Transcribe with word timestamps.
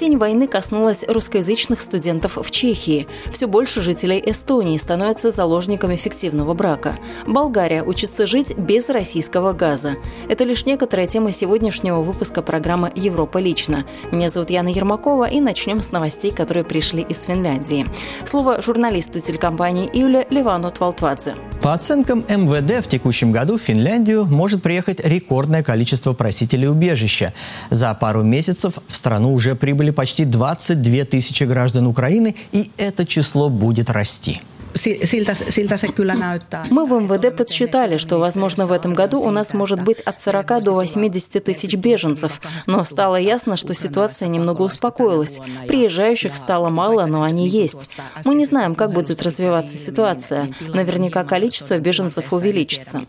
Тень 0.00 0.16
войны 0.16 0.48
коснулась 0.48 1.04
русскоязычных 1.06 1.78
студентов 1.82 2.38
в 2.42 2.50
Чехии. 2.50 3.06
Все 3.34 3.46
больше 3.46 3.82
жителей 3.82 4.22
Эстонии 4.24 4.78
становятся 4.78 5.30
заложниками 5.30 5.94
фиктивного 5.94 6.54
брака. 6.54 6.94
Болгария 7.26 7.82
учится 7.82 8.26
жить 8.26 8.56
без 8.56 8.88
российского 8.88 9.52
газа. 9.52 9.96
Это 10.26 10.44
лишь 10.44 10.64
некоторая 10.64 11.06
тема 11.06 11.32
сегодняшнего 11.32 12.00
выпуска 12.00 12.40
программы 12.40 12.90
«Европа 12.94 13.36
лично». 13.36 13.84
Меня 14.10 14.30
зовут 14.30 14.48
Яна 14.48 14.68
Ермакова, 14.68 15.28
и 15.28 15.38
начнем 15.38 15.82
с 15.82 15.92
новостей, 15.92 16.30
которые 16.30 16.64
пришли 16.64 17.02
из 17.02 17.24
Финляндии. 17.24 17.86
Слово 18.24 18.62
журналисту 18.62 19.20
телекомпании 19.20 19.90
«Иуля» 19.92 20.26
Ливану 20.30 20.70
Твалтвадзе. 20.70 21.34
По 21.60 21.74
оценкам 21.74 22.20
МВД, 22.20 22.82
в 22.82 22.88
текущем 22.88 23.32
году 23.32 23.58
в 23.58 23.60
Финляндию 23.60 24.24
может 24.24 24.62
приехать 24.62 25.04
рекордное 25.04 25.62
количество 25.62 26.14
просителей 26.14 26.68
убежища. 26.68 27.34
За 27.68 27.92
пару 27.92 28.22
месяцев 28.22 28.78
в 28.88 28.96
страну 28.96 29.34
уже 29.34 29.54
прибыли 29.54 29.89
почти 29.92 30.24
22 30.24 31.04
тысячи 31.04 31.44
граждан 31.44 31.86
Украины, 31.86 32.34
и 32.52 32.70
это 32.76 33.06
число 33.06 33.48
будет 33.48 33.90
расти. 33.90 34.40
Мы 36.70 36.86
в 36.86 36.92
МВД 36.92 37.36
подсчитали, 37.36 37.96
что, 37.96 38.18
возможно, 38.18 38.66
в 38.66 38.72
этом 38.72 38.94
году 38.94 39.20
у 39.20 39.30
нас 39.30 39.52
может 39.52 39.82
быть 39.82 40.00
от 40.00 40.20
40 40.20 40.62
до 40.62 40.72
80 40.72 41.44
тысяч 41.44 41.74
беженцев. 41.74 42.40
Но 42.66 42.84
стало 42.84 43.16
ясно, 43.16 43.56
что 43.56 43.74
ситуация 43.74 44.28
немного 44.28 44.62
успокоилась. 44.62 45.40
Приезжающих 45.66 46.36
стало 46.36 46.68
мало, 46.68 47.06
но 47.06 47.22
они 47.22 47.48
есть. 47.48 47.92
Мы 48.24 48.34
не 48.34 48.44
знаем, 48.44 48.74
как 48.74 48.92
будет 48.92 49.22
развиваться 49.22 49.76
ситуация. 49.76 50.54
Наверняка 50.60 51.24
количество 51.24 51.78
беженцев 51.78 52.32
увеличится. 52.32 53.02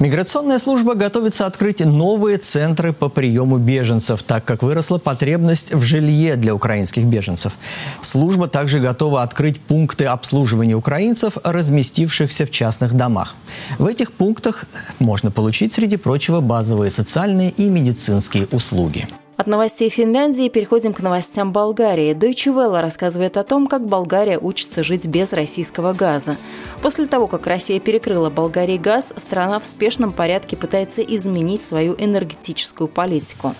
Миграционная 0.00 0.58
служба 0.58 0.94
готовится 0.94 1.46
открыть 1.46 1.84
новые 1.84 2.38
центры 2.38 2.92
по 2.92 3.08
приему 3.08 3.58
беженцев, 3.58 4.22
так 4.22 4.44
как 4.44 4.62
выросла 4.62 4.98
потребность 4.98 5.72
в 5.72 5.82
жилье 5.82 6.36
для 6.36 6.54
украинских 6.54 7.04
беженцев. 7.04 7.52
Служба 8.00 8.48
также 8.48 8.80
готова 8.80 8.93
открыть 9.02 9.60
пункты 9.60 10.06
обслуживания 10.06 10.74
украинцев, 10.74 11.38
разместившихся 11.42 12.46
в 12.46 12.50
частных 12.50 12.94
домах. 12.94 13.34
В 13.78 13.86
этих 13.86 14.12
пунктах 14.12 14.64
можно 14.98 15.30
получить, 15.30 15.72
среди 15.72 15.96
прочего, 15.96 16.40
базовые 16.40 16.90
социальные 16.90 17.50
и 17.50 17.68
медицинские 17.68 18.46
услуги. 18.50 19.06
От 19.36 19.48
новостей 19.48 19.88
Финляндии 19.88 20.48
переходим 20.48 20.92
к 20.92 21.00
новостям 21.00 21.52
Болгарии. 21.52 22.14
Deutsche 22.14 22.54
Welle 22.54 22.80
рассказывает 22.80 23.36
о 23.36 23.42
том, 23.42 23.66
как 23.66 23.84
Болгария 23.84 24.38
учится 24.38 24.84
жить 24.84 25.06
без 25.08 25.32
российского 25.32 25.92
газа. 25.92 26.36
После 26.80 27.06
того, 27.06 27.26
как 27.26 27.48
Россия 27.48 27.80
перекрыла 27.80 28.30
Болгарии 28.30 28.78
газ, 28.78 29.12
страна 29.16 29.58
в 29.58 29.66
спешном 29.66 30.12
порядке 30.12 30.56
пытается 30.56 31.02
изменить 31.02 31.62
свою 31.62 31.96
энергетическую 31.98 32.86
политику. 32.86 33.54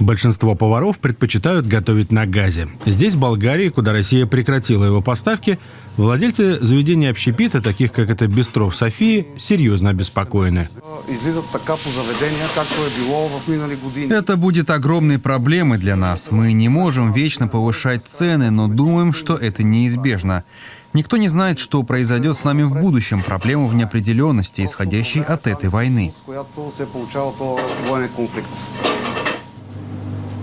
Большинство 0.00 0.54
поваров 0.54 0.98
предпочитают 0.98 1.66
готовить 1.66 2.12
на 2.12 2.26
газе. 2.26 2.68
Здесь, 2.86 3.14
в 3.14 3.18
Болгарии, 3.18 3.68
куда 3.68 3.92
Россия 3.92 4.26
прекратила 4.26 4.84
его 4.84 5.02
поставки, 5.02 5.58
владельцы 5.96 6.58
заведений 6.64 7.08
общепита, 7.08 7.60
таких 7.60 7.92
как 7.92 8.08
это 8.08 8.28
Бистро 8.28 8.68
в 8.68 8.76
Софии, 8.76 9.26
серьезно 9.36 9.90
обеспокоены. 9.90 10.68
Это 14.10 14.36
будет 14.36 14.70
огромной 14.70 15.18
проблемой 15.18 15.78
для 15.78 15.96
нас. 15.96 16.30
Мы 16.30 16.52
не 16.52 16.68
можем 16.68 17.12
вечно 17.12 17.48
повышать 17.48 18.06
цены, 18.06 18.50
но 18.50 18.68
думаем, 18.68 19.12
что 19.12 19.34
это 19.34 19.64
неизбежно. 19.64 20.44
Никто 20.94 21.16
не 21.16 21.28
знает, 21.28 21.58
что 21.58 21.82
произойдет 21.82 22.36
с 22.36 22.44
нами 22.44 22.62
в 22.62 22.72
будущем. 22.72 23.22
Проблема 23.22 23.66
в 23.66 23.74
неопределенности, 23.74 24.64
исходящей 24.64 25.22
от 25.22 25.46
этой 25.46 25.68
войны. 25.68 26.14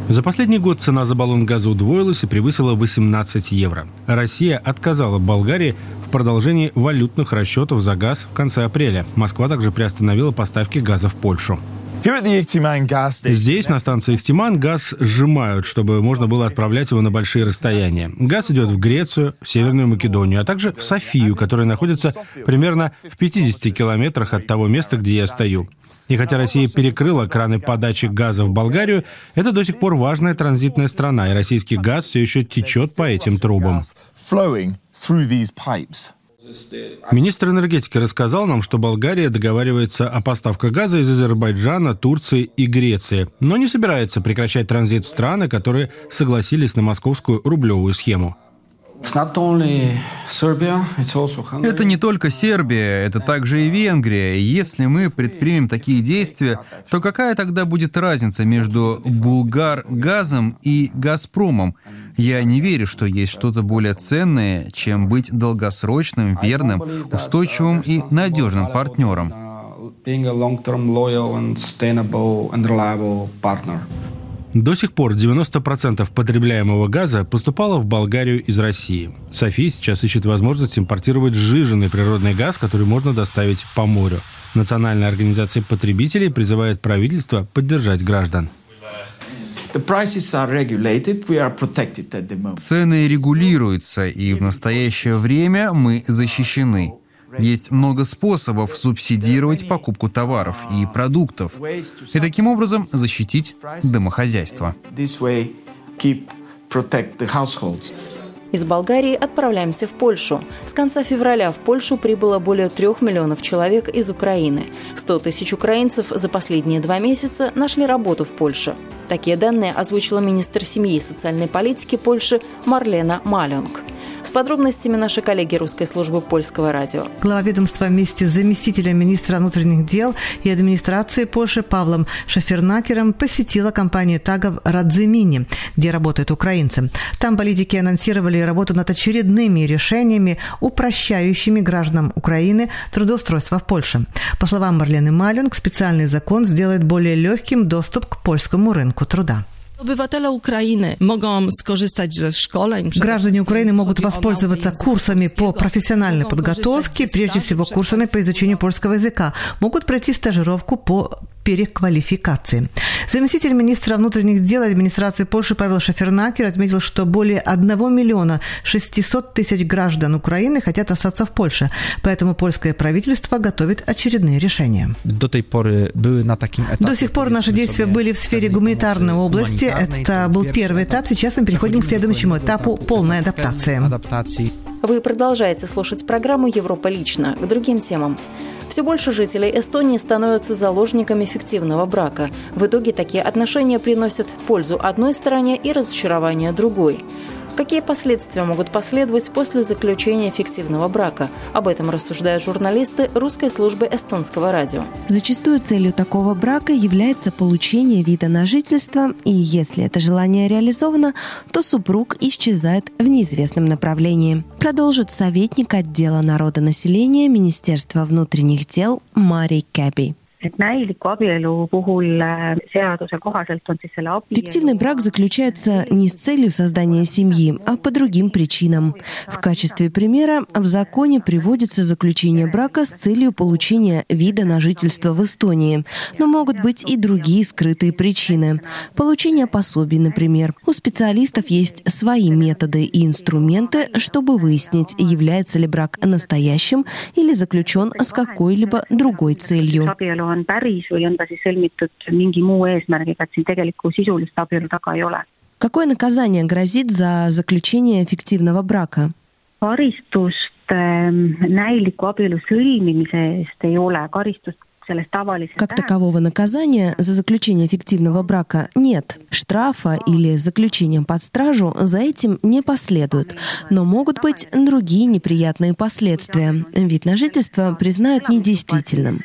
За 0.07 0.21
последний 0.21 0.59
год 0.59 0.81
цена 0.81 1.03
за 1.03 1.15
баллон 1.15 1.47
газа 1.47 1.67
удвоилась 1.67 2.23
и 2.23 2.27
превысила 2.27 2.75
18 2.75 3.51
евро. 3.51 3.87
Россия 4.05 4.61
отказала 4.63 5.17
Болгарии 5.17 5.75
в 6.05 6.11
продолжении 6.11 6.71
валютных 6.75 7.33
расчетов 7.33 7.81
за 7.81 7.95
газ 7.95 8.27
в 8.31 8.35
конце 8.35 8.65
апреля. 8.65 9.07
Москва 9.15 9.49
также 9.49 9.71
приостановила 9.71 10.31
поставки 10.31 10.77
газа 10.77 11.09
в 11.09 11.15
Польшу. 11.15 11.59
Здесь, 13.33 13.67
на 13.67 13.79
станции 13.79 14.13
Ихтиман, 14.13 14.59
газ 14.59 14.93
сжимают, 14.99 15.65
чтобы 15.65 16.03
можно 16.03 16.27
было 16.27 16.45
отправлять 16.45 16.91
его 16.91 17.01
на 17.01 17.09
большие 17.09 17.45
расстояния. 17.45 18.11
Газ 18.15 18.51
идет 18.51 18.69
в 18.69 18.77
Грецию, 18.77 19.33
в 19.41 19.49
Северную 19.49 19.87
Македонию, 19.87 20.39
а 20.39 20.45
также 20.45 20.71
в 20.71 20.83
Софию, 20.83 21.35
которая 21.35 21.65
находится 21.65 22.13
примерно 22.45 22.91
в 23.01 23.17
50 23.17 23.73
километрах 23.73 24.35
от 24.35 24.45
того 24.45 24.67
места, 24.67 24.97
где 24.97 25.15
я 25.15 25.25
стою. 25.25 25.67
И 26.07 26.15
хотя 26.15 26.37
Россия 26.37 26.67
перекрыла 26.67 27.25
краны 27.25 27.59
подачи 27.59 28.05
газа 28.05 28.45
в 28.45 28.51
Болгарию, 28.51 29.03
это 29.33 29.51
до 29.51 29.65
сих 29.65 29.79
пор 29.79 29.95
важная 29.95 30.35
транзитная 30.35 30.89
страна, 30.89 31.31
и 31.31 31.33
российский 31.33 31.77
газ 31.77 32.05
все 32.05 32.21
еще 32.21 32.43
течет 32.43 32.93
по 32.93 33.09
этим 33.09 33.39
трубам. 33.39 33.81
Министр 37.11 37.49
энергетики 37.49 37.97
рассказал 37.97 38.45
нам, 38.45 38.61
что 38.61 38.77
Болгария 38.77 39.29
договаривается 39.29 40.09
о 40.09 40.21
поставках 40.21 40.71
газа 40.71 40.99
из 40.99 41.09
Азербайджана, 41.09 41.95
Турции 41.95 42.49
и 42.55 42.65
Греции, 42.65 43.27
но 43.39 43.57
не 43.57 43.67
собирается 43.67 44.21
прекращать 44.21 44.67
транзит 44.67 45.05
в 45.05 45.09
страны, 45.09 45.47
которые 45.47 45.91
согласились 46.09 46.75
на 46.75 46.81
московскую 46.81 47.41
рублевую 47.43 47.93
схему. 47.93 48.37
Это 51.63 51.85
не 51.85 51.97
только 51.97 52.29
Сербия, 52.29 53.05
это 53.05 53.19
также 53.19 53.65
и 53.65 53.69
Венгрия. 53.69 54.39
Если 54.39 54.85
мы 54.85 55.09
предпримем 55.09 55.67
такие 55.69 56.01
действия, 56.01 56.59
то 56.89 56.99
какая 57.01 57.35
тогда 57.35 57.65
будет 57.65 57.95
разница 57.97 58.45
между 58.45 58.99
Булгар-газом 59.05 60.57
и 60.61 60.91
Газпромом? 60.93 61.75
Я 62.17 62.43
не 62.43 62.61
верю, 62.61 62.87
что 62.87 63.05
есть 63.05 63.31
что-то 63.31 63.61
более 63.61 63.93
ценное, 63.93 64.71
чем 64.71 65.07
быть 65.07 65.31
долгосрочным, 65.31 66.37
верным, 66.41 66.83
устойчивым 67.11 67.81
и 67.81 68.01
надежным 68.09 68.67
партнером. 68.71 69.33
До 74.55 74.73
сих 74.73 74.93
пор 74.93 75.15
90% 75.15 76.09
потребляемого 76.15 76.87
газа 76.87 77.25
поступало 77.25 77.77
в 77.77 77.85
Болгарию 77.85 78.41
из 78.41 78.57
России. 78.57 79.13
София 79.29 79.69
сейчас 79.69 80.01
ищет 80.05 80.25
возможность 80.25 80.79
импортировать 80.79 81.33
сжиженный 81.33 81.89
природный 81.89 82.33
газ, 82.33 82.57
который 82.57 82.87
можно 82.87 83.13
доставить 83.13 83.65
по 83.75 83.85
морю. 83.85 84.21
Национальная 84.53 85.09
организация 85.09 85.61
потребителей 85.61 86.31
призывает 86.31 86.79
правительство 86.79 87.45
поддержать 87.53 88.01
граждан. 88.01 88.47
Цены 92.55 93.07
регулируются, 93.09 94.07
и 94.07 94.33
в 94.33 94.41
настоящее 94.41 95.17
время 95.17 95.73
мы 95.73 96.01
защищены. 96.07 96.93
Есть 97.39 97.71
много 97.71 98.05
способов 98.05 98.77
субсидировать 98.77 99.67
покупку 99.67 100.09
товаров 100.09 100.55
и 100.71 100.85
продуктов 100.85 101.53
и 101.61 102.19
таким 102.19 102.47
образом 102.47 102.87
защитить 102.91 103.55
домохозяйство. 103.83 104.75
Из 108.51 108.63
Болгарии 108.63 109.15
отправляемся 109.15 109.85
в 109.85 109.89
Польшу. 109.89 110.41
С 110.65 110.73
конца 110.73 111.03
февраля 111.03 111.51
в 111.51 111.55
Польшу 111.55 111.97
прибыло 111.97 112.39
более 112.39 112.69
трех 112.69 113.01
миллионов 113.01 113.41
человек 113.41 113.89
из 113.89 114.09
Украины. 114.09 114.67
100 114.95 115.19
тысяч 115.19 115.51
украинцев 115.51 116.07
за 116.09 116.29
последние 116.29 116.79
два 116.79 116.99
месяца 116.99 117.51
нашли 117.55 117.85
работу 117.85 118.23
в 118.23 118.31
Польше. 118.31 118.75
Такие 119.09 119.35
данные 119.35 119.73
озвучила 119.73 120.19
министр 120.19 120.63
семьи 120.63 120.95
и 120.95 121.01
социальной 121.01 121.47
политики 121.47 121.97
Польши 121.97 122.39
Марлена 122.65 123.21
Маленг. 123.25 123.81
С 124.25 124.31
подробностями 124.31 124.95
наши 124.95 125.21
коллеги 125.21 125.55
русской 125.55 125.85
службы 125.85 126.19
польского 126.19 126.71
радио. 126.71 127.05
Глава 127.21 127.43
ведомства 127.43 127.85
вместе 127.85 128.25
с 128.25 128.31
заместителем 128.31 128.97
министра 128.97 129.37
внутренних 129.37 129.85
дел 129.85 130.15
и 130.43 130.49
администрации 130.49 131.25
Польши 131.25 131.61
Павлом 131.61 132.07
Шафернакером 132.25 133.13
посетила 133.13 133.69
компанию 133.69 134.19
тагов 134.19 134.57
«Радземини», 134.63 135.45
где 135.77 135.91
работают 135.91 136.31
украинцы. 136.31 136.89
Там 137.19 137.37
политики 137.37 137.75
анонсировали 137.77 138.39
работу 138.39 138.73
над 138.73 138.89
очередными 138.89 139.59
решениями, 139.59 140.39
упрощающими 140.59 141.59
гражданам 141.59 142.11
Украины 142.15 142.71
трудоустройство 142.91 143.59
в 143.59 143.67
Польше. 143.67 144.05
По 144.39 144.47
словам 144.47 144.79
Марлены 144.79 145.11
Маленг, 145.11 145.53
специальный 145.53 146.07
закон 146.07 146.45
сделает 146.45 146.83
более 146.83 147.13
легким 147.13 147.67
доступ 147.67 148.07
к 148.07 148.23
польскому 148.23 148.73
рынку 148.73 149.05
труда. 149.05 149.45
Obywatele 149.80 150.30
Ukrainy 150.30 150.96
mogą 151.00 151.50
skorzystać 151.50 152.14
ze 152.14 152.32
szkoleń. 152.32 152.90
Граждане 152.96 153.40
Украины 153.42 153.72
могут 153.72 154.00
воспользоваться 154.00 154.72
курсами 154.72 155.28
по 155.28 155.52
профессиональной 155.52 156.26
подготовке, 156.26 157.06
прежде 157.06 157.40
всего 157.40 157.64
курсами 157.64 158.06
по 158.06 158.20
изучению 158.20 158.58
польского 158.58 158.94
языка. 158.94 159.32
Могут 159.60 159.86
пройти 159.86 160.12
стажировку 160.12 160.76
по 160.76 161.08
переквалификации. 161.45 162.67
Заместитель 163.11 163.53
министра 163.53 163.97
внутренних 163.97 164.43
дел 164.43 164.63
администрации 164.63 165.25
Польши 165.25 165.55
Павел 165.55 165.79
Шафернакер 165.79 166.45
отметил, 166.45 166.79
что 166.79 167.05
более 167.05 167.39
1 167.39 167.95
миллиона 167.95 168.39
600 168.63 169.33
тысяч 169.33 169.65
граждан 169.65 170.15
Украины 170.15 170.59
хотят 170.61 170.91
остаться 170.91 171.25
в 171.25 171.29
Польше, 171.29 171.69
поэтому 172.01 172.33
польское 172.35 172.73
правительство 172.73 173.37
готовит 173.37 173.83
очередные 173.89 174.39
решения. 174.39 174.95
До 175.03 175.27
tej 175.29 175.43
pory 175.43 175.91
były 175.95 176.23
na 176.23 176.35
takim 176.35 176.65
etapie. 176.65 176.87
До 176.87 176.95
сих 176.95 177.11
пор 177.11 177.29
наши 177.29 177.51
действия 177.51 177.85
были 177.85 178.11
в 178.11 178.17
сфере 178.17 178.49
гуманитарной 178.49 179.13
области. 179.13 179.65
Это 179.65 180.27
был 180.29 180.45
первый 180.53 180.83
этап. 180.83 181.07
Сейчас 181.07 181.37
мы 181.37 181.45
переходим 181.45 181.81
к 181.81 181.85
следующему 181.85 182.37
этапу– 182.37 182.77
полной 182.87 183.19
адаптации. 183.19 183.81
Вы 184.81 185.01
продолжаете 185.01 185.67
слушать 185.67 186.05
программу 186.07 186.47
«Европа 186.47 186.89
лично» 186.89 187.35
к 187.35 187.47
другим 187.47 187.79
темам. 187.79 188.17
Все 188.69 188.83
больше 188.83 189.11
жителей 189.11 189.51
Эстонии 189.57 189.97
становятся 189.97 190.55
заложниками 190.55 191.25
фиктивного 191.25 191.85
брака. 191.85 192.29
В 192.55 192.65
итоге 192.65 192.91
такие 192.91 193.23
отношения 193.23 193.79
приносят 193.79 194.27
пользу 194.47 194.79
одной 194.81 195.13
стороне 195.13 195.55
и 195.55 195.71
разочарование 195.71 196.51
другой. 196.51 196.99
Какие 197.55 197.79
последствия 197.79 198.43
могут 198.43 198.69
последовать 198.69 199.29
после 199.31 199.63
заключения 199.63 200.29
фиктивного 200.29 200.89
брака? 200.89 201.29
Об 201.53 201.69
этом 201.69 201.89
рассуждают 201.89 202.43
журналисты 202.43 203.09
русской 203.13 203.49
службы 203.49 203.87
эстонского 203.89 204.51
радио. 204.51 204.83
Зачастую 205.07 205.61
целью 205.61 205.93
такого 205.93 206.33
брака 206.35 206.73
является 206.73 207.31
получение 207.31 208.03
вида 208.03 208.27
на 208.27 208.45
жительство, 208.45 209.13
и 209.23 209.31
если 209.31 209.85
это 209.85 210.01
желание 210.01 210.49
реализовано, 210.49 211.13
то 211.53 211.61
супруг 211.61 212.17
исчезает 212.19 212.91
в 212.99 213.03
неизвестном 213.03 213.65
направлении. 213.65 214.43
Продолжит 214.59 215.09
советник 215.11 215.73
отдела 215.73 216.21
народонаселения 216.21 217.29
Министерства 217.29 218.03
внутренних 218.03 218.67
дел 218.67 219.01
Мари 219.13 219.63
Кэби. 219.71 220.15
Фиктивный 224.29 224.73
брак 224.75 225.01
заключается 225.01 225.85
не 225.89 226.07
с 226.07 226.13
целью 226.13 226.51
создания 226.51 227.05
семьи, 227.05 227.57
а 227.65 227.77
по 227.77 227.91
другим 227.91 228.29
причинам. 228.29 228.95
В 229.27 229.39
качестве 229.39 229.89
примера 229.89 230.43
в 230.53 230.65
законе 230.65 231.19
приводится 231.19 231.83
заключение 231.83 232.47
брака 232.47 232.85
с 232.85 232.89
целью 232.89 233.31
получения 233.31 234.05
вида 234.09 234.45
на 234.45 234.59
жительство 234.59 235.13
в 235.13 235.23
Эстонии. 235.23 235.83
Но 236.17 236.27
могут 236.27 236.61
быть 236.61 236.89
и 236.89 236.97
другие 236.97 237.43
скрытые 237.43 237.93
причины. 237.93 238.61
Получение 238.95 239.47
пособий, 239.47 239.99
например. 239.99 240.53
У 240.65 240.71
специалистов 240.71 241.47
есть 241.47 241.89
свои 241.91 242.29
методы 242.29 242.83
и 242.83 243.05
инструменты, 243.05 243.89
чтобы 243.95 244.37
выяснить, 244.37 244.95
является 244.97 245.59
ли 245.59 245.67
брак 245.67 245.99
настоящим 246.03 246.85
или 247.15 247.33
заключен 247.33 247.91
с 247.99 248.11
какой-либо 248.11 248.83
другой 248.89 249.35
целью 249.35 249.95
on 250.35 250.43
päris 250.45 250.89
või 250.91 251.07
on 251.09 251.15
ta 251.17 251.27
siis 251.29 251.41
sõlmitud 251.45 252.09
mingi 252.11 252.43
muu 252.43 252.67
eesmärgiga, 252.69 253.25
et 253.25 253.33
siin 253.33 253.47
tegelikku 253.47 253.91
sisulist 253.95 254.37
abielu 254.43 254.69
taga 254.71 254.93
ei 254.95 255.03
ole. 255.03 255.23
Какое 255.57 255.85
наказание 255.85 256.43
грозит 256.43 256.91
за 256.91 257.27
заключение 257.29 258.05
фиктивного 258.05 258.61
брака? 258.61 259.09
karistust 259.65 260.51
näiliku 260.69 262.09
abielu 262.09 262.39
sõlmimise 262.49 263.21
eest 263.39 263.65
ei 263.67 263.77
ole, 263.77 264.01
karistust 264.13 264.59
Как 265.57 265.75
такового 265.75 266.19
наказания 266.19 266.95
за 266.97 267.13
заключение 267.13 267.67
фиктивного 267.67 268.23
брака 268.23 268.69
нет. 268.75 269.19
Штрафа 269.29 269.97
или 270.07 270.35
заключением 270.35 271.05
под 271.05 271.21
стражу 271.21 271.73
за 271.75 271.99
этим 271.99 272.37
не 272.43 272.61
последует. 272.61 273.35
Но 273.69 273.85
могут 273.85 274.21
быть 274.21 274.47
другие 274.51 275.05
неприятные 275.05 275.73
последствия. 275.73 276.53
Вид 276.73 277.05
на 277.05 277.17
жительство 277.17 277.75
признают 277.79 278.29
недействительным. 278.29 279.21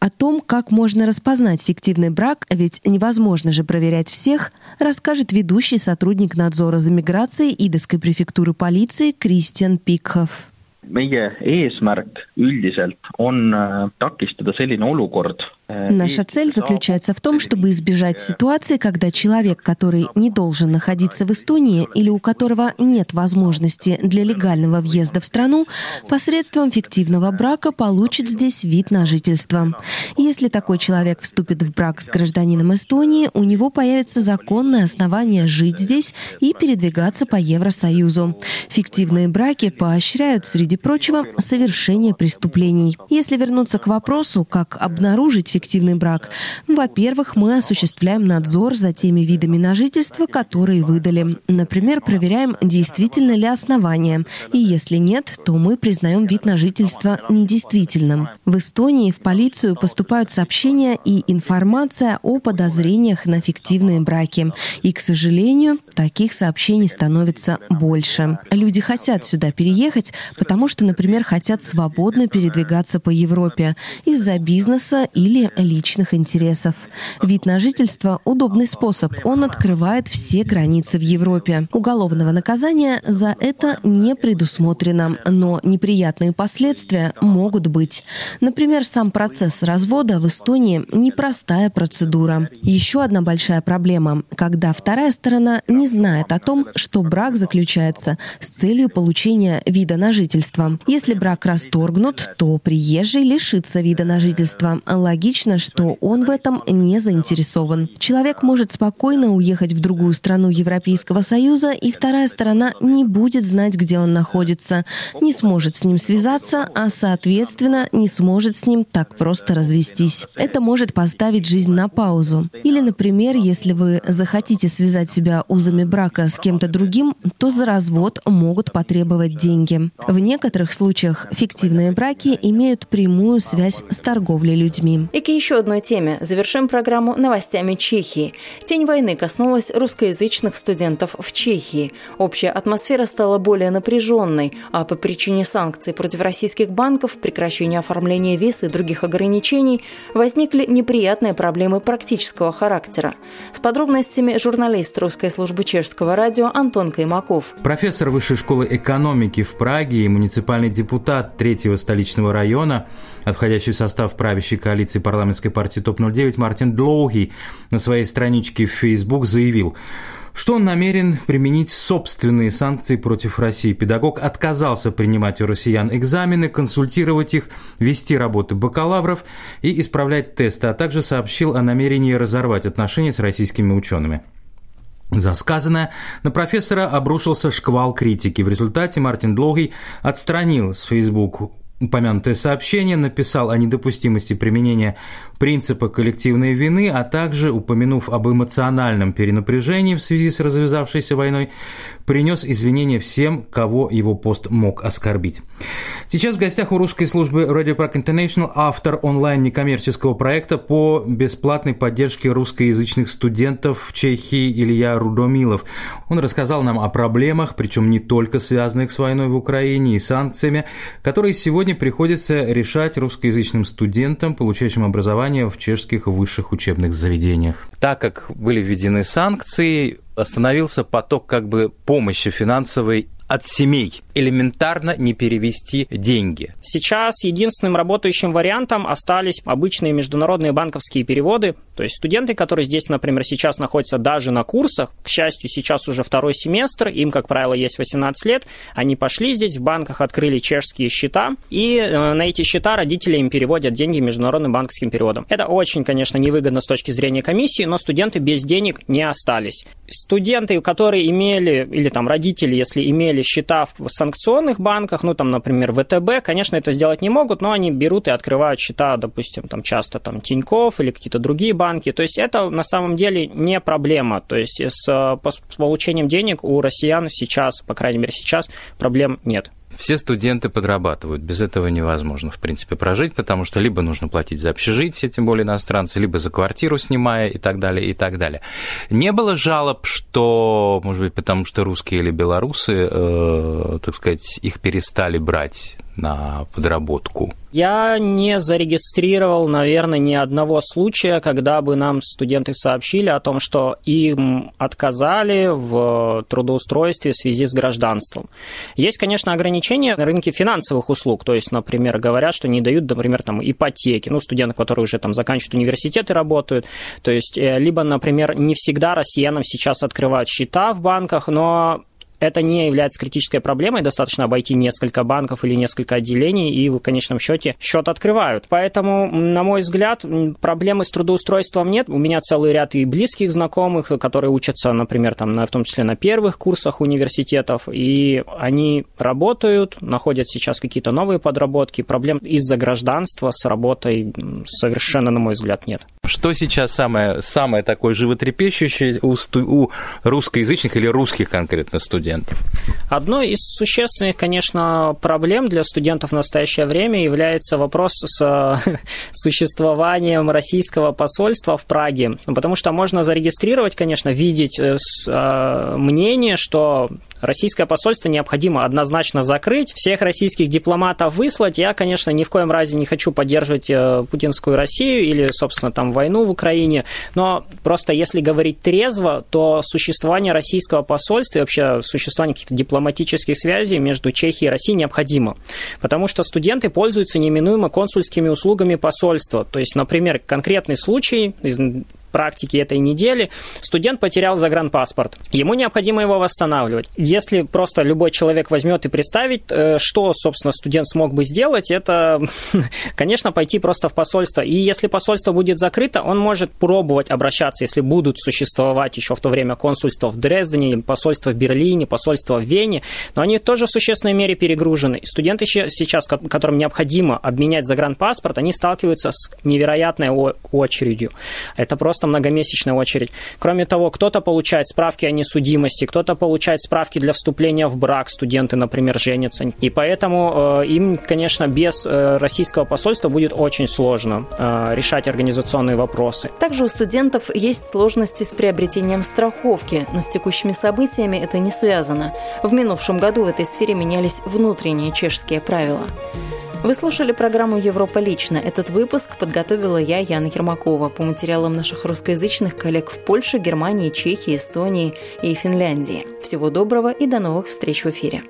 О 0.00 0.10
том, 0.10 0.40
как 0.40 0.70
можно 0.70 1.06
распознать 1.06 1.60
фиктивный 1.62 2.10
брак, 2.10 2.46
ведь 2.50 2.80
невозможно 2.84 3.50
же 3.50 3.64
проверять 3.64 4.08
всех, 4.08 4.52
расскажет 4.78 5.32
ведущий 5.32 5.78
сотрудник 5.78 6.36
надзора 6.36 6.78
за 6.78 6.92
миграцией 6.92 7.54
Идовской 7.58 7.98
префектуры 7.98 8.52
полиции 8.52 9.10
Кристиан 9.12 9.78
Пикхов. 9.78 10.48
meie 10.88 11.36
eesmärk 11.40 12.16
üldiselt 12.36 12.98
on 13.18 13.52
takistada 14.00 14.54
selline 14.56 14.84
olukord, 14.84 15.42
Наша 15.70 16.24
цель 16.24 16.50
заключается 16.50 17.12
в 17.12 17.20
том, 17.20 17.40
чтобы 17.40 17.70
избежать 17.72 18.22
ситуации, 18.22 18.78
когда 18.78 19.10
человек, 19.10 19.62
который 19.62 20.06
не 20.14 20.30
должен 20.30 20.72
находиться 20.72 21.26
в 21.26 21.30
Эстонии 21.30 21.86
или 21.94 22.08
у 22.08 22.18
которого 22.18 22.72
нет 22.78 23.12
возможности 23.12 24.00
для 24.02 24.24
легального 24.24 24.80
въезда 24.80 25.20
в 25.20 25.26
страну, 25.26 25.66
посредством 26.08 26.70
фиктивного 26.70 27.30
брака 27.32 27.70
получит 27.70 28.30
здесь 28.30 28.64
вид 28.64 28.90
на 28.90 29.04
жительство. 29.04 29.74
Если 30.16 30.48
такой 30.48 30.78
человек 30.78 31.20
вступит 31.20 31.62
в 31.62 31.74
брак 31.74 32.00
с 32.00 32.06
гражданином 32.06 32.74
Эстонии, 32.74 33.28
у 33.34 33.44
него 33.44 33.68
появится 33.68 34.22
законное 34.22 34.84
основание 34.84 35.46
жить 35.46 35.78
здесь 35.78 36.14
и 36.40 36.54
передвигаться 36.58 37.26
по 37.26 37.36
Евросоюзу. 37.36 38.38
Фиктивные 38.70 39.28
браки 39.28 39.68
поощряют, 39.68 40.46
среди 40.46 40.78
прочего, 40.78 41.26
совершение 41.36 42.14
преступлений. 42.14 42.96
Если 43.10 43.36
вернуться 43.36 43.78
к 43.78 43.86
вопросу, 43.86 44.46
как 44.46 44.78
обнаружить 44.80 45.57
фиктивный 45.58 45.96
брак. 45.96 46.30
Во-первых, 46.68 47.34
мы 47.34 47.58
осуществляем 47.58 48.26
надзор 48.26 48.76
за 48.76 48.92
теми 48.92 49.22
видами 49.22 49.56
на 49.56 49.74
жительство, 49.74 50.26
которые 50.26 50.84
выдали. 50.84 51.36
Например, 51.48 52.00
проверяем, 52.00 52.56
действительно 52.62 53.32
ли 53.32 53.46
основания. 53.46 54.24
И 54.52 54.58
если 54.58 54.96
нет, 54.96 55.36
то 55.44 55.54
мы 55.54 55.76
признаем 55.76 56.26
вид 56.26 56.44
на 56.44 56.56
жительство 56.56 57.18
недействительным. 57.28 58.28
В 58.44 58.56
Эстонии 58.56 59.10
в 59.10 59.18
полицию 59.18 59.74
поступают 59.74 60.30
сообщения 60.30 60.96
и 61.04 61.24
информация 61.26 62.20
о 62.22 62.38
подозрениях 62.38 63.26
на 63.26 63.40
фиктивные 63.40 64.00
браки. 64.00 64.52
И, 64.82 64.92
к 64.92 65.00
сожалению, 65.00 65.78
таких 65.94 66.32
сообщений 66.32 66.88
становится 66.88 67.58
больше. 67.68 68.38
Люди 68.52 68.80
хотят 68.80 69.24
сюда 69.24 69.50
переехать, 69.50 70.12
потому 70.38 70.68
что, 70.68 70.84
например, 70.84 71.24
хотят 71.24 71.64
свободно 71.64 72.28
передвигаться 72.28 73.00
по 73.00 73.10
Европе 73.10 73.74
из-за 74.04 74.38
бизнеса 74.38 75.08
или 75.14 75.47
личных 75.56 76.14
интересов. 76.14 76.74
Вид 77.22 77.46
на 77.46 77.60
жительство– 77.60 78.20
удобный 78.24 78.66
способ. 78.66 79.12
Он 79.24 79.44
открывает 79.44 80.08
все 80.08 80.44
границы 80.44 80.98
в 80.98 81.02
Европе. 81.02 81.68
Уголовного 81.72 82.32
наказания 82.32 83.00
за 83.06 83.36
это 83.40 83.78
не 83.82 84.14
предусмотрено, 84.14 85.18
но 85.24 85.60
неприятные 85.62 86.32
последствия 86.32 87.12
могут 87.20 87.66
быть. 87.68 88.04
Например, 88.40 88.84
сам 88.84 89.10
процесс 89.10 89.62
развода 89.62 90.20
в 90.20 90.26
Эстонии– 90.26 90.84
непростая 90.92 91.70
процедура. 91.70 92.48
Еще 92.62 93.02
одна 93.02 93.22
большая 93.22 93.60
проблема– 93.60 94.22
когда 94.36 94.72
вторая 94.72 95.10
сторона 95.10 95.62
не 95.68 95.88
знает 95.88 96.32
о 96.32 96.38
том, 96.38 96.66
что 96.74 97.02
брак 97.02 97.36
заключается 97.36 98.18
с 98.40 98.48
целью 98.48 98.88
получения 98.88 99.62
вида 99.66 99.96
на 99.96 100.12
жительство. 100.12 100.78
Если 100.86 101.14
брак 101.14 101.46
расторгнут, 101.46 102.30
то 102.36 102.58
приезжий 102.58 103.22
лишится 103.22 103.80
вида 103.80 104.04
на 104.04 104.18
жительство. 104.18 104.80
Логично 104.86 105.37
логично, 105.38 105.58
что 105.58 105.96
он 106.00 106.24
в 106.24 106.30
этом 106.30 106.62
не 106.66 106.98
заинтересован. 106.98 107.88
Человек 107.98 108.42
может 108.42 108.72
спокойно 108.72 109.34
уехать 109.34 109.72
в 109.72 109.80
другую 109.80 110.14
страну 110.14 110.48
Европейского 110.48 111.22
Союза, 111.22 111.72
и 111.72 111.92
вторая 111.92 112.28
сторона 112.28 112.72
не 112.80 113.04
будет 113.04 113.44
знать, 113.44 113.74
где 113.74 113.98
он 113.98 114.12
находится, 114.12 114.84
не 115.20 115.32
сможет 115.32 115.76
с 115.76 115.84
ним 115.84 115.98
связаться, 115.98 116.68
а, 116.74 116.90
соответственно, 116.90 117.88
не 117.92 118.08
сможет 118.08 118.56
с 118.56 118.66
ним 118.66 118.84
так 118.84 119.16
просто 119.16 119.54
развестись. 119.54 120.26
Это 120.34 120.60
может 120.60 120.92
поставить 120.92 121.46
жизнь 121.46 121.72
на 121.72 121.88
паузу. 121.88 122.48
Или, 122.64 122.80
например, 122.80 123.36
если 123.36 123.72
вы 123.72 124.00
захотите 124.08 124.68
связать 124.68 125.10
себя 125.10 125.44
узами 125.48 125.84
брака 125.84 126.28
с 126.28 126.38
кем-то 126.38 126.68
другим, 126.68 127.14
то 127.38 127.50
за 127.50 127.64
развод 127.64 128.20
могут 128.26 128.72
потребовать 128.72 129.36
деньги. 129.36 129.90
В 130.08 130.18
некоторых 130.18 130.72
случаях 130.72 131.26
фиктивные 131.32 131.92
браки 131.92 132.38
имеют 132.42 132.88
прямую 132.88 133.40
связь 133.40 133.82
с 133.88 134.00
торговлей 134.00 134.56
людьми. 134.56 135.08
К 135.28 135.30
еще 135.30 135.58
одной 135.58 135.82
теме 135.82 136.16
завершим 136.22 136.68
программу 136.68 137.14
новостями 137.14 137.74
Чехии. 137.74 138.32
Тень 138.64 138.86
войны 138.86 139.14
коснулась 139.14 139.70
русскоязычных 139.70 140.56
студентов 140.56 141.16
в 141.18 141.32
Чехии. 141.32 141.92
Общая 142.16 142.48
атмосфера 142.48 143.04
стала 143.04 143.36
более 143.36 143.70
напряженной, 143.70 144.54
а 144.72 144.86
по 144.86 144.94
причине 144.94 145.44
санкций 145.44 145.92
против 145.92 146.22
российских 146.22 146.70
банков, 146.70 147.18
прекращения 147.18 147.78
оформления 147.78 148.38
виз 148.38 148.64
и 148.64 148.68
других 148.68 149.04
ограничений 149.04 149.84
возникли 150.14 150.64
неприятные 150.64 151.34
проблемы 151.34 151.80
практического 151.80 152.50
характера. 152.50 153.14
С 153.52 153.60
подробностями 153.60 154.38
журналист 154.38 154.96
русской 154.96 155.30
службы 155.30 155.62
чешского 155.62 156.16
радио 156.16 156.50
Антон 156.54 156.90
Каймаков. 156.90 157.54
Профессор 157.62 158.08
Высшей 158.08 158.38
школы 158.38 158.66
экономики 158.70 159.42
в 159.42 159.58
Праге 159.58 160.06
и 160.06 160.08
муниципальный 160.08 160.70
депутат 160.70 161.36
третьего 161.36 161.76
столичного 161.76 162.32
района, 162.32 162.86
входящий 163.26 163.72
в 163.72 163.76
состав 163.76 164.16
правящей 164.16 164.56
коалиции 164.56 165.00
парламентской 165.08 165.48
партии 165.48 165.80
ТОП-09 165.80 166.34
Мартин 166.36 166.74
Длоуги 166.76 167.32
на 167.70 167.78
своей 167.78 168.04
страничке 168.04 168.66
в 168.66 168.72
Facebook 168.72 169.24
заявил, 169.24 169.74
что 170.34 170.56
он 170.56 170.64
намерен 170.64 171.18
применить 171.26 171.70
собственные 171.70 172.50
санкции 172.50 172.96
против 172.96 173.38
России. 173.38 173.72
Педагог 173.72 174.22
отказался 174.22 174.92
принимать 174.92 175.40
у 175.40 175.46
россиян 175.46 175.88
экзамены, 175.90 176.50
консультировать 176.50 177.32
их, 177.32 177.48
вести 177.78 178.18
работы 178.18 178.54
бакалавров 178.54 179.24
и 179.62 179.80
исправлять 179.80 180.34
тесты, 180.34 180.66
а 180.66 180.74
также 180.74 181.00
сообщил 181.00 181.56
о 181.56 181.62
намерении 181.62 182.12
разорвать 182.12 182.66
отношения 182.66 183.14
с 183.14 183.18
российскими 183.18 183.72
учеными. 183.72 184.20
За 185.10 185.32
сказанное 185.32 185.90
на 186.22 186.30
профессора 186.30 186.86
обрушился 186.86 187.50
шквал 187.50 187.94
критики. 187.94 188.42
В 188.42 188.48
результате 188.50 189.00
Мартин 189.00 189.34
Длогий 189.34 189.72
отстранил 190.02 190.74
с 190.74 190.82
Facebook 190.82 191.50
упомянутое 191.80 192.34
сообщение, 192.34 192.96
написал 192.96 193.50
о 193.50 193.56
недопустимости 193.56 194.34
применения 194.34 194.96
принципа 195.38 195.88
коллективной 195.88 196.54
вины, 196.54 196.90
а 196.90 197.04
также, 197.04 197.52
упомянув 197.52 198.08
об 198.08 198.28
эмоциональном 198.28 199.12
перенапряжении 199.12 199.94
в 199.94 200.02
связи 200.02 200.30
с 200.30 200.40
развязавшейся 200.40 201.14
войной, 201.14 201.50
принес 202.04 202.44
извинения 202.44 202.98
всем, 202.98 203.42
кого 203.42 203.88
его 203.90 204.14
пост 204.14 204.50
мог 204.50 204.82
оскорбить. 204.82 205.42
Сейчас 206.06 206.36
в 206.36 206.38
гостях 206.38 206.72
у 206.72 206.78
русской 206.78 207.04
службы 207.04 207.42
Radio 207.44 207.76
Prague 207.76 208.02
International 208.02 208.50
автор 208.54 208.98
онлайн-некоммерческого 209.02 210.14
проекта 210.14 210.58
по 210.58 211.04
бесплатной 211.06 211.74
поддержке 211.74 212.30
русскоязычных 212.30 213.08
студентов 213.08 213.88
в 213.88 213.92
Чехии 213.92 214.50
Илья 214.50 214.98
Рудомилов. 214.98 215.64
Он 216.08 216.18
рассказал 216.18 216.62
нам 216.62 216.80
о 216.80 216.88
проблемах, 216.88 217.54
причем 217.54 217.90
не 217.90 218.00
только 218.00 218.40
связанных 218.40 218.90
с 218.90 218.98
войной 218.98 219.28
в 219.28 219.36
Украине 219.36 219.96
и 219.96 219.98
санкциями, 219.98 220.64
которые 221.02 221.34
сегодня 221.34 221.67
приходится 221.74 222.44
решать 222.44 222.98
русскоязычным 222.98 223.64
студентам, 223.64 224.34
получающим 224.34 224.84
образование 224.84 225.48
в 225.48 225.56
чешских 225.58 226.06
высших 226.06 226.52
учебных 226.52 226.92
заведениях. 226.94 227.68
Так 227.80 228.00
как 228.00 228.30
были 228.34 228.60
введены 228.60 229.04
санкции, 229.04 230.00
остановился 230.16 230.84
поток 230.84 231.26
как 231.26 231.48
бы 231.48 231.70
помощи 231.84 232.30
финансовой 232.30 233.08
от 233.28 233.46
семей. 233.46 234.02
Элементарно 234.14 234.96
не 234.96 235.12
перевести 235.12 235.86
деньги. 235.90 236.54
Сейчас 236.62 237.22
единственным 237.22 237.76
работающим 237.76 238.32
вариантом 238.32 238.86
остались 238.86 239.40
обычные 239.44 239.92
международные 239.92 240.52
банковские 240.52 241.04
переводы. 241.04 241.54
То 241.76 241.84
есть 241.84 241.96
студенты, 241.96 242.34
которые 242.34 242.66
здесь, 242.66 242.88
например, 242.88 243.24
сейчас 243.24 243.58
находятся 243.58 243.98
даже 243.98 244.32
на 244.32 244.42
курсах, 244.42 244.90
к 245.02 245.08
счастью, 245.08 245.48
сейчас 245.48 245.86
уже 245.86 246.02
второй 246.02 246.34
семестр, 246.34 246.88
им, 246.88 247.10
как 247.10 247.28
правило, 247.28 247.54
есть 247.54 247.78
18 247.78 248.24
лет, 248.24 248.46
они 248.74 248.96
пошли 248.96 249.34
здесь, 249.34 249.58
в 249.58 249.62
банках 249.62 250.00
открыли 250.00 250.38
чешские 250.38 250.88
счета, 250.88 251.36
и 251.50 251.76
э, 251.76 252.14
на 252.14 252.22
эти 252.22 252.42
счета 252.42 252.76
родители 252.76 253.18
им 253.18 253.30
переводят 253.30 253.74
деньги 253.74 254.00
международным 254.00 254.52
банковским 254.52 254.90
переводом. 254.90 255.26
Это 255.28 255.46
очень, 255.46 255.84
конечно, 255.84 256.16
невыгодно 256.18 256.60
с 256.60 256.66
точки 256.66 256.90
зрения 256.90 257.22
комиссии, 257.22 257.64
но 257.64 257.78
студенты 257.78 258.18
без 258.18 258.42
денег 258.42 258.80
не 258.88 259.02
остались. 259.02 259.64
Студенты, 259.88 260.60
которые 260.60 261.08
имели, 261.08 261.68
или 261.70 261.88
там 261.90 262.08
родители, 262.08 262.56
если 262.56 262.88
имели 262.90 263.17
имели 263.18 263.22
счета 263.22 263.66
в 263.78 263.88
санкционных 263.88 264.60
банках, 264.60 265.02
ну, 265.02 265.14
там, 265.14 265.30
например, 265.30 265.72
ВТБ, 265.72 266.24
конечно, 266.24 266.56
это 266.56 266.72
сделать 266.72 267.02
не 267.02 267.08
могут, 267.08 267.42
но 267.42 267.52
они 267.52 267.70
берут 267.70 268.08
и 268.08 268.10
открывают 268.10 268.60
счета, 268.60 268.96
допустим, 268.96 269.44
там, 269.48 269.62
часто 269.62 269.98
там 269.98 270.20
Тиньков 270.20 270.80
или 270.80 270.90
какие-то 270.90 271.18
другие 271.18 271.52
банки. 271.52 271.92
То 271.92 272.02
есть 272.02 272.18
это 272.18 272.48
на 272.48 272.62
самом 272.62 272.96
деле 272.96 273.26
не 273.26 273.60
проблема. 273.60 274.20
То 274.20 274.36
есть 274.36 274.60
с, 274.60 274.84
с 274.84 275.56
получением 275.56 276.08
денег 276.08 276.44
у 276.44 276.60
россиян 276.60 277.08
сейчас, 277.10 277.62
по 277.62 277.74
крайней 277.74 277.98
мере, 277.98 278.12
сейчас 278.12 278.50
проблем 278.78 279.18
нет. 279.24 279.50
Все 279.78 279.96
студенты 279.96 280.48
подрабатывают. 280.48 281.22
Без 281.22 281.40
этого 281.40 281.68
невозможно, 281.68 282.32
в 282.32 282.38
принципе, 282.38 282.74
прожить, 282.74 283.14
потому 283.14 283.44
что 283.44 283.60
либо 283.60 283.80
нужно 283.80 284.08
платить 284.08 284.40
за 284.40 284.50
общежитие, 284.50 285.08
тем 285.08 285.24
более 285.24 285.44
иностранцы, 285.44 286.00
либо 286.00 286.18
за 286.18 286.30
квартиру 286.30 286.78
снимая 286.78 287.28
и 287.28 287.38
так 287.38 287.60
далее, 287.60 287.86
и 287.86 287.94
так 287.94 288.18
далее. 288.18 288.40
Не 288.90 289.12
было 289.12 289.36
жалоб, 289.36 289.86
что, 289.86 290.80
может 290.82 291.00
быть, 291.04 291.14
потому 291.14 291.44
что 291.44 291.62
русские 291.62 292.00
или 292.00 292.10
белорусы, 292.10 292.88
э, 292.90 293.78
так 293.80 293.94
сказать, 293.94 294.40
их 294.42 294.58
перестали 294.58 295.18
брать 295.18 295.78
на 295.98 296.46
подработку? 296.54 297.32
Я 297.50 297.98
не 297.98 298.40
зарегистрировал, 298.40 299.48
наверное, 299.48 299.98
ни 299.98 300.14
одного 300.14 300.60
случая, 300.62 301.20
когда 301.20 301.62
бы 301.62 301.76
нам 301.76 302.02
студенты 302.02 302.52
сообщили 302.52 303.08
о 303.08 303.20
том, 303.20 303.40
что 303.40 303.76
им 303.86 304.52
отказали 304.58 305.48
в 305.50 306.24
трудоустройстве 306.28 307.12
в 307.12 307.16
связи 307.16 307.46
с 307.46 307.54
гражданством. 307.54 308.28
Есть, 308.76 308.98
конечно, 308.98 309.32
ограничения 309.32 309.96
на 309.96 310.04
рынке 310.04 310.30
финансовых 310.30 310.90
услуг, 310.90 311.24
то 311.24 311.34
есть, 311.34 311.50
например, 311.50 311.98
говорят, 311.98 312.34
что 312.34 312.48
не 312.48 312.60
дают, 312.60 312.88
например, 312.88 313.22
там, 313.22 313.40
ипотеки, 313.42 314.10
ну, 314.10 314.20
студенты, 314.20 314.54
которые 314.54 314.82
уже 314.82 314.98
там 314.98 315.14
заканчивают 315.14 315.54
университеты, 315.54 316.12
работают, 316.12 316.66
то 317.02 317.10
есть, 317.10 317.38
э, 317.38 317.58
либо, 317.58 317.82
например, 317.82 318.38
не 318.38 318.54
всегда 318.54 318.94
россиянам 318.94 319.42
сейчас 319.42 319.82
открывают 319.82 320.28
счета 320.28 320.74
в 320.74 320.80
банках, 320.80 321.28
но 321.28 321.82
это 322.20 322.42
не 322.42 322.66
является 322.66 322.98
критической 322.98 323.40
проблемой, 323.40 323.82
достаточно 323.82 324.24
обойти 324.24 324.54
несколько 324.54 325.04
банков 325.04 325.44
или 325.44 325.54
несколько 325.54 325.96
отделений, 325.96 326.52
и 326.52 326.68
в 326.68 326.78
конечном 326.78 327.18
счете 327.18 327.54
счет 327.60 327.88
открывают. 327.88 328.46
Поэтому, 328.48 329.10
на 329.10 329.42
мой 329.42 329.60
взгляд, 329.60 330.04
проблемы 330.40 330.84
с 330.84 330.90
трудоустройством 330.90 331.70
нет. 331.70 331.88
У 331.88 331.98
меня 331.98 332.20
целый 332.20 332.52
ряд 332.52 332.74
и 332.74 332.84
близких 332.84 333.32
знакомых, 333.32 333.88
которые 334.00 334.30
учатся, 334.30 334.72
например, 334.72 335.14
там, 335.14 335.30
на, 335.30 335.46
в 335.46 335.50
том 335.50 335.64
числе 335.64 335.84
на 335.84 335.96
первых 335.96 336.38
курсах 336.38 336.80
университетов, 336.80 337.68
и 337.70 338.22
они 338.38 338.84
работают, 338.98 339.80
находят 339.80 340.28
сейчас 340.28 340.60
какие-то 340.60 340.92
новые 340.92 341.18
подработки. 341.18 341.82
Проблем 341.82 342.18
из-за 342.18 342.56
гражданства 342.56 343.30
с 343.30 343.44
работой 343.44 344.12
совершенно, 344.46 345.10
на 345.10 345.20
мой 345.20 345.34
взгляд, 345.34 345.66
нет. 345.66 345.82
Что 346.04 346.32
сейчас 346.32 346.72
самое, 346.72 347.20
самое 347.22 347.62
такое 347.62 347.94
животрепещущее 347.94 348.98
у, 349.02 349.16
у 349.36 349.70
русскоязычных 350.02 350.76
или 350.76 350.86
русских 350.86 351.28
конкретно 351.30 351.78
студентов? 351.78 352.07
Одной 352.88 353.30
из 353.30 353.38
существенных, 353.40 354.16
конечно, 354.16 354.96
проблем 355.00 355.48
для 355.48 355.64
студентов 355.64 356.10
в 356.10 356.14
настоящее 356.14 356.66
время 356.66 357.02
является 357.02 357.58
вопрос 357.58 357.92
с 357.94 358.62
существованием 359.12 360.30
российского 360.30 360.92
посольства 360.92 361.56
в 361.56 361.64
Праге. 361.64 362.18
Потому 362.24 362.56
что 362.56 362.72
можно 362.72 363.04
зарегистрировать, 363.04 363.74
конечно, 363.76 364.08
видеть 364.10 364.58
э, 364.58 364.78
э, 365.06 365.74
мнение, 365.76 366.36
что 366.36 366.88
российское 367.20 367.66
посольство 367.66 368.08
необходимо 368.08 368.64
однозначно 368.64 369.22
закрыть, 369.22 369.72
всех 369.74 370.00
российских 370.02 370.48
дипломатов 370.48 371.14
выслать. 371.14 371.58
Я, 371.58 371.74
конечно, 371.74 372.10
ни 372.10 372.24
в 372.24 372.30
коем 372.30 372.50
разе 372.50 372.76
не 372.76 372.86
хочу 372.86 373.12
поддерживать 373.12 373.68
э, 373.68 374.04
путинскую 374.10 374.56
Россию 374.56 375.04
или, 375.04 375.28
собственно, 375.32 375.72
там 375.72 375.92
войну 375.92 376.24
в 376.24 376.30
Украине, 376.30 376.84
но 377.14 377.44
просто 377.62 377.92
если 377.92 378.20
говорить 378.20 378.60
трезво, 378.60 379.24
то 379.30 379.60
существование 379.62 380.32
российского 380.32 380.82
посольства 380.82 381.38
и 381.38 381.42
вообще 381.42 381.80
существование 381.82 381.97
каких-то 382.34 382.54
дипломатических 382.54 383.38
связей 383.38 383.78
между 383.78 384.12
Чехией 384.12 384.48
и 384.48 384.50
Россией 384.50 384.76
необходимо, 384.76 385.36
потому 385.80 386.08
что 386.08 386.22
студенты 386.22 386.70
пользуются 386.70 387.18
неминуемо 387.18 387.68
консульскими 387.68 388.28
услугами 388.28 388.74
посольства. 388.76 389.44
То 389.44 389.58
есть, 389.58 389.74
например, 389.76 390.20
конкретный 390.24 390.76
случай 390.76 391.34
из 391.42 391.58
практики 392.08 392.56
этой 392.56 392.78
недели, 392.78 393.30
студент 393.60 394.00
потерял 394.00 394.36
загранпаспорт. 394.36 395.16
Ему 395.32 395.54
необходимо 395.54 396.02
его 396.02 396.18
восстанавливать. 396.18 396.88
Если 396.96 397.42
просто 397.42 397.82
любой 397.82 398.10
человек 398.10 398.50
возьмет 398.50 398.84
и 398.86 398.88
представить, 398.88 399.44
э, 399.50 399.78
что, 399.78 400.12
собственно, 400.14 400.52
студент 400.52 400.88
смог 400.88 401.14
бы 401.14 401.24
сделать, 401.24 401.70
это, 401.70 402.20
конечно, 402.94 403.32
пойти 403.32 403.58
просто 403.58 403.88
в 403.88 403.94
посольство. 403.94 404.42
И 404.42 404.56
если 404.56 404.86
посольство 404.86 405.32
будет 405.32 405.58
закрыто, 405.58 406.02
он 406.02 406.18
может 406.18 406.50
пробовать 406.52 407.10
обращаться, 407.10 407.64
если 407.64 407.80
будут 407.80 408.18
существовать 408.18 408.96
еще 408.96 409.14
в 409.14 409.20
то 409.20 409.28
время 409.28 409.56
консульства 409.56 410.10
в 410.10 410.16
Дрездене, 410.16 410.78
посольство 410.78 411.30
в 411.30 411.34
Берлине, 411.34 411.86
посольство 411.86 412.38
в 412.38 412.44
Вене, 412.44 412.82
но 413.14 413.22
они 413.22 413.38
тоже 413.38 413.66
в 413.66 413.70
существенной 413.70 414.14
мере 414.14 414.34
перегружены. 414.34 415.00
Студенты 415.04 415.46
сейчас, 415.46 416.06
которым 416.06 416.58
необходимо 416.58 417.16
обменять 417.16 417.66
загранпаспорт, 417.66 418.38
они 418.38 418.52
сталкиваются 418.52 419.10
с 419.12 419.30
невероятной 419.44 420.10
очередью. 420.52 421.10
Это 421.56 421.76
просто 421.76 421.97
просто 421.98 422.06
многомесячная 422.06 422.74
очередь. 422.74 423.10
Кроме 423.40 423.66
того, 423.66 423.90
кто-то 423.90 424.20
получает 424.20 424.68
справки 424.68 425.04
о 425.06 425.10
несудимости, 425.10 425.84
кто-то 425.84 426.14
получает 426.14 426.60
справки 426.60 427.00
для 427.00 427.12
вступления 427.12 427.66
в 427.66 427.76
брак, 427.76 428.08
студенты, 428.08 428.56
например, 428.56 429.00
женятся. 429.00 429.44
И 429.60 429.70
поэтому 429.70 430.60
э, 430.62 430.66
им, 430.66 430.96
конечно, 430.96 431.48
без 431.48 431.84
э, 431.86 432.18
российского 432.18 432.64
посольства 432.64 433.08
будет 433.08 433.32
очень 433.34 433.66
сложно 433.66 434.24
э, 434.38 434.74
решать 434.74 435.08
организационные 435.08 435.76
вопросы. 435.76 436.30
Также 436.38 436.64
у 436.64 436.68
студентов 436.68 437.34
есть 437.34 437.64
сложности 437.64 438.22
с 438.22 438.28
приобретением 438.28 439.02
страховки, 439.02 439.86
но 439.92 440.00
с 440.00 440.08
текущими 440.08 440.52
событиями 440.52 441.16
это 441.16 441.38
не 441.38 441.50
связано. 441.50 442.12
В 442.42 442.52
минувшем 442.52 442.98
году 442.98 443.24
в 443.24 443.28
этой 443.28 443.44
сфере 443.44 443.74
менялись 443.74 444.22
внутренние 444.24 444.92
чешские 444.92 445.40
правила. 445.40 445.86
Вы 446.64 446.74
слушали 446.74 447.12
программу 447.12 447.56
«Европа 447.56 447.98
лично». 447.98 448.36
Этот 448.36 448.70
выпуск 448.70 449.16
подготовила 449.16 449.78
я, 449.78 449.98
Яна 449.98 450.26
Ермакова, 450.26 450.88
по 450.88 451.04
материалам 451.04 451.52
наших 451.52 451.84
русскоязычных 451.84 452.56
коллег 452.56 452.90
в 452.90 452.98
Польше, 452.98 453.38
Германии, 453.38 453.90
Чехии, 453.90 454.34
Эстонии 454.34 454.94
и 455.22 455.34
Финляндии. 455.34 456.04
Всего 456.20 456.50
доброго 456.50 456.90
и 456.90 457.06
до 457.06 457.20
новых 457.20 457.46
встреч 457.46 457.84
в 457.84 457.90
эфире. 457.90 458.22